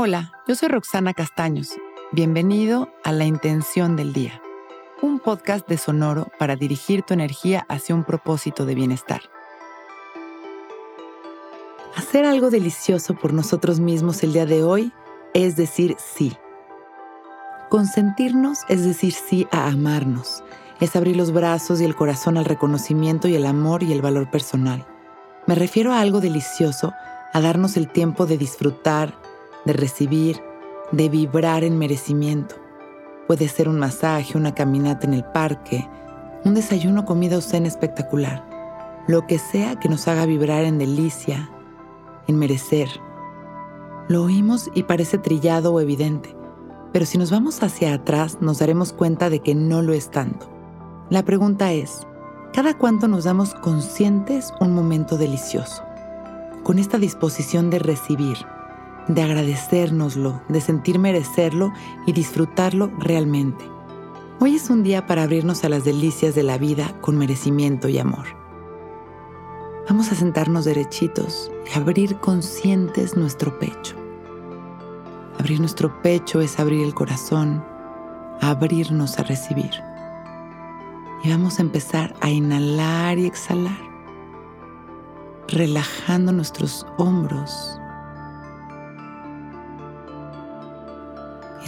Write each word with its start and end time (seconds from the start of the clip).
Hola, 0.00 0.30
yo 0.46 0.54
soy 0.54 0.68
Roxana 0.68 1.12
Castaños. 1.12 1.70
Bienvenido 2.12 2.88
a 3.02 3.10
La 3.10 3.24
Intención 3.24 3.96
del 3.96 4.12
Día, 4.12 4.40
un 5.02 5.18
podcast 5.18 5.66
de 5.66 5.76
Sonoro 5.76 6.28
para 6.38 6.54
dirigir 6.54 7.02
tu 7.02 7.14
energía 7.14 7.66
hacia 7.68 7.96
un 7.96 8.04
propósito 8.04 8.64
de 8.64 8.76
bienestar. 8.76 9.22
Hacer 11.96 12.26
algo 12.26 12.48
delicioso 12.48 13.14
por 13.14 13.32
nosotros 13.32 13.80
mismos 13.80 14.22
el 14.22 14.34
día 14.34 14.46
de 14.46 14.62
hoy 14.62 14.92
es 15.34 15.56
decir 15.56 15.96
sí. 15.98 16.32
Consentirnos 17.68 18.60
es 18.68 18.84
decir 18.84 19.12
sí 19.12 19.48
a 19.50 19.66
amarnos, 19.66 20.44
es 20.78 20.94
abrir 20.94 21.16
los 21.16 21.32
brazos 21.32 21.80
y 21.80 21.84
el 21.84 21.96
corazón 21.96 22.38
al 22.38 22.44
reconocimiento 22.44 23.26
y 23.26 23.34
el 23.34 23.46
amor 23.46 23.82
y 23.82 23.92
el 23.92 24.00
valor 24.00 24.30
personal. 24.30 24.86
Me 25.48 25.56
refiero 25.56 25.92
a 25.92 25.98
algo 25.98 26.20
delicioso, 26.20 26.92
a 27.32 27.40
darnos 27.40 27.76
el 27.76 27.88
tiempo 27.88 28.26
de 28.26 28.38
disfrutar, 28.38 29.12
de 29.68 29.74
recibir, 29.74 30.42
de 30.92 31.10
vibrar 31.10 31.62
en 31.62 31.78
merecimiento. 31.78 32.54
Puede 33.26 33.48
ser 33.48 33.68
un 33.68 33.78
masaje, 33.78 34.38
una 34.38 34.54
caminata 34.54 35.06
en 35.06 35.12
el 35.12 35.24
parque, 35.24 35.86
un 36.44 36.54
desayuno, 36.54 37.04
comida 37.04 37.36
o 37.36 37.42
cena 37.42 37.68
espectacular. 37.68 38.48
Lo 39.06 39.26
que 39.26 39.38
sea 39.38 39.78
que 39.78 39.90
nos 39.90 40.08
haga 40.08 40.24
vibrar 40.24 40.64
en 40.64 40.78
delicia, 40.78 41.50
en 42.26 42.38
merecer. 42.38 42.88
Lo 44.08 44.24
oímos 44.24 44.70
y 44.74 44.84
parece 44.84 45.18
trillado 45.18 45.74
o 45.74 45.80
evidente, 45.80 46.34
pero 46.94 47.04
si 47.04 47.18
nos 47.18 47.30
vamos 47.30 47.62
hacia 47.62 47.92
atrás 47.92 48.38
nos 48.40 48.60
daremos 48.60 48.94
cuenta 48.94 49.28
de 49.28 49.40
que 49.40 49.54
no 49.54 49.82
lo 49.82 49.92
es 49.92 50.10
tanto. 50.10 50.48
La 51.10 51.26
pregunta 51.26 51.72
es, 51.72 52.06
¿cada 52.54 52.78
cuánto 52.78 53.06
nos 53.06 53.24
damos 53.24 53.52
conscientes 53.54 54.54
un 54.62 54.74
momento 54.74 55.18
delicioso? 55.18 55.82
Con 56.62 56.78
esta 56.78 56.96
disposición 56.96 57.68
de 57.68 57.80
recibir, 57.80 58.38
de 59.08 59.22
agradecérnoslo, 59.22 60.42
de 60.48 60.60
sentir 60.60 60.98
merecerlo 60.98 61.72
y 62.06 62.12
disfrutarlo 62.12 62.90
realmente. 62.98 63.64
Hoy 64.40 64.54
es 64.54 64.70
un 64.70 64.82
día 64.82 65.06
para 65.06 65.24
abrirnos 65.24 65.64
a 65.64 65.68
las 65.68 65.84
delicias 65.84 66.34
de 66.34 66.42
la 66.42 66.58
vida 66.58 66.94
con 67.00 67.16
merecimiento 67.16 67.88
y 67.88 67.98
amor. 67.98 68.26
Vamos 69.88 70.12
a 70.12 70.14
sentarnos 70.14 70.66
derechitos 70.66 71.50
y 71.66 71.78
abrir 71.78 72.16
conscientes 72.20 73.16
nuestro 73.16 73.58
pecho. 73.58 73.96
Abrir 75.38 75.60
nuestro 75.60 76.02
pecho 76.02 76.40
es 76.40 76.60
abrir 76.60 76.84
el 76.84 76.94
corazón, 76.94 77.64
abrirnos 78.40 79.18
a 79.18 79.22
recibir. 79.22 79.70
Y 81.24 81.30
vamos 81.30 81.58
a 81.58 81.62
empezar 81.62 82.14
a 82.20 82.28
inhalar 82.28 83.18
y 83.18 83.26
exhalar, 83.26 83.78
relajando 85.48 86.32
nuestros 86.32 86.86
hombros, 86.98 87.80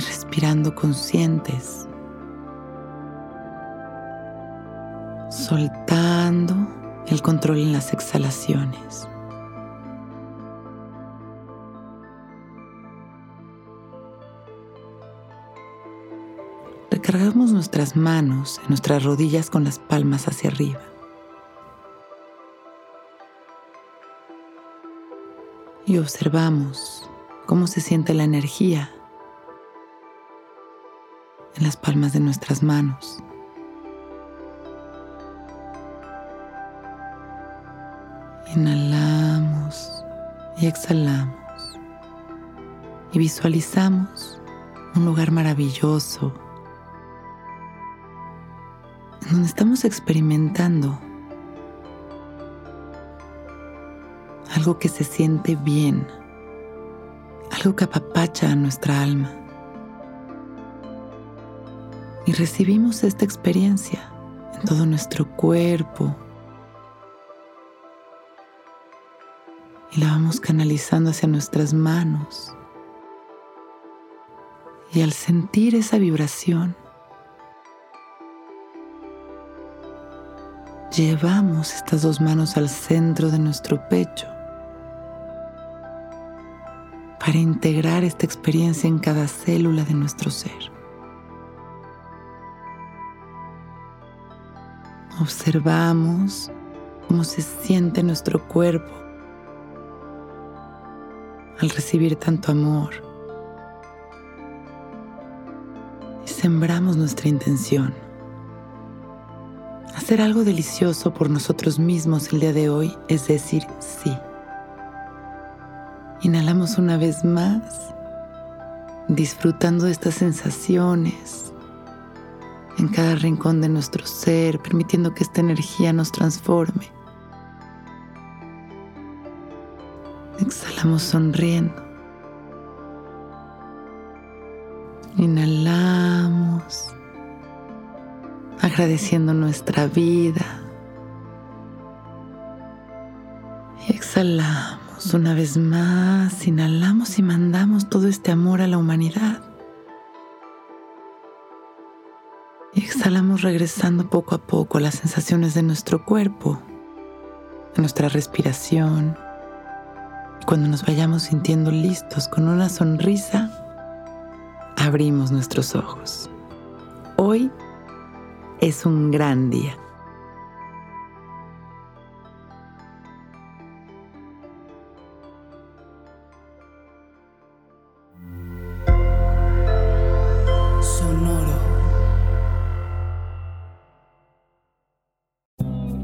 respirando 0.00 0.74
conscientes, 0.74 1.88
soltando 5.30 6.54
el 7.06 7.22
control 7.22 7.58
en 7.58 7.72
las 7.72 7.92
exhalaciones. 7.92 9.08
Recargamos 16.90 17.52
nuestras 17.52 17.96
manos 17.96 18.60
en 18.62 18.68
nuestras 18.68 19.02
rodillas 19.02 19.50
con 19.50 19.64
las 19.64 19.78
palmas 19.78 20.28
hacia 20.28 20.50
arriba. 20.50 20.80
Y 25.86 25.98
observamos 25.98 27.08
cómo 27.46 27.66
se 27.66 27.80
siente 27.80 28.14
la 28.14 28.24
energía 28.24 28.90
en 31.56 31.64
las 31.64 31.76
palmas 31.76 32.12
de 32.12 32.20
nuestras 32.20 32.62
manos. 32.62 33.22
Inhalamos 38.54 40.04
y 40.58 40.66
exhalamos 40.66 41.78
y 43.12 43.18
visualizamos 43.18 44.40
un 44.96 45.04
lugar 45.04 45.30
maravilloso 45.30 46.32
en 49.22 49.30
donde 49.30 49.46
estamos 49.46 49.84
experimentando 49.84 50.98
algo 54.56 54.78
que 54.78 54.88
se 54.88 55.04
siente 55.04 55.56
bien, 55.56 56.06
algo 57.52 57.76
que 57.76 57.84
apapacha 57.84 58.50
a 58.50 58.56
nuestra 58.56 59.00
alma 59.00 59.39
y 62.30 62.32
recibimos 62.32 63.02
esta 63.02 63.24
experiencia 63.24 64.08
en 64.54 64.62
todo 64.64 64.86
nuestro 64.86 65.28
cuerpo 65.34 66.14
y 69.90 69.98
la 69.98 70.12
vamos 70.12 70.38
canalizando 70.38 71.10
hacia 71.10 71.28
nuestras 71.28 71.74
manos. 71.74 72.54
Y 74.92 75.02
al 75.02 75.12
sentir 75.12 75.74
esa 75.74 75.98
vibración, 75.98 76.76
llevamos 80.96 81.74
estas 81.74 82.02
dos 82.02 82.20
manos 82.20 82.56
al 82.56 82.68
centro 82.68 83.28
de 83.32 83.40
nuestro 83.40 83.88
pecho 83.88 84.28
para 87.18 87.38
integrar 87.38 88.04
esta 88.04 88.24
experiencia 88.24 88.86
en 88.86 89.00
cada 89.00 89.26
célula 89.26 89.82
de 89.82 89.94
nuestro 89.94 90.30
ser. 90.30 90.79
Observamos 95.20 96.50
cómo 97.06 97.24
se 97.24 97.42
siente 97.42 98.02
nuestro 98.02 98.48
cuerpo 98.48 98.90
al 101.60 101.68
recibir 101.68 102.16
tanto 102.16 102.52
amor. 102.52 102.90
Y 106.24 106.28
sembramos 106.28 106.96
nuestra 106.96 107.28
intención. 107.28 107.92
Hacer 109.94 110.22
algo 110.22 110.42
delicioso 110.42 111.12
por 111.12 111.28
nosotros 111.28 111.78
mismos 111.78 112.32
el 112.32 112.40
día 112.40 112.54
de 112.54 112.70
hoy 112.70 112.96
es 113.08 113.28
decir 113.28 113.64
sí. 113.78 114.16
Inhalamos 116.22 116.78
una 116.78 116.96
vez 116.96 117.26
más, 117.26 117.92
disfrutando 119.08 119.84
de 119.84 119.92
estas 119.92 120.14
sensaciones 120.14 121.49
en 122.80 122.88
cada 122.88 123.14
rincón 123.14 123.60
de 123.60 123.68
nuestro 123.68 124.06
ser, 124.06 124.58
permitiendo 124.58 125.14
que 125.14 125.22
esta 125.22 125.42
energía 125.42 125.92
nos 125.92 126.10
transforme. 126.10 126.90
Exhalamos 130.38 131.02
sonriendo. 131.02 131.74
Inhalamos, 135.18 136.88
agradeciendo 138.62 139.34
nuestra 139.34 139.86
vida. 139.86 140.62
Y 143.86 143.92
exhalamos 143.92 145.12
una 145.12 145.34
vez 145.34 145.58
más, 145.58 146.46
inhalamos 146.46 147.18
y 147.18 147.22
mandamos 147.22 147.90
todo 147.90 148.08
este 148.08 148.32
amor 148.32 148.62
a 148.62 148.66
la 148.66 148.78
humanidad. 148.78 149.49
Exhalamos 153.00 153.40
regresando 153.40 154.10
poco 154.10 154.34
a 154.34 154.38
poco 154.38 154.78
las 154.78 154.96
sensaciones 154.96 155.54
de 155.54 155.62
nuestro 155.62 156.04
cuerpo, 156.04 156.60
a 157.74 157.80
nuestra 157.80 158.10
respiración. 158.10 159.16
Cuando 160.44 160.68
nos 160.68 160.84
vayamos 160.84 161.22
sintiendo 161.22 161.70
listos 161.70 162.28
con 162.28 162.46
una 162.46 162.68
sonrisa, 162.68 163.50
abrimos 164.76 165.32
nuestros 165.32 165.74
ojos. 165.74 166.28
Hoy 167.16 167.50
es 168.60 168.84
un 168.84 169.10
gran 169.10 169.48
día. 169.48 169.78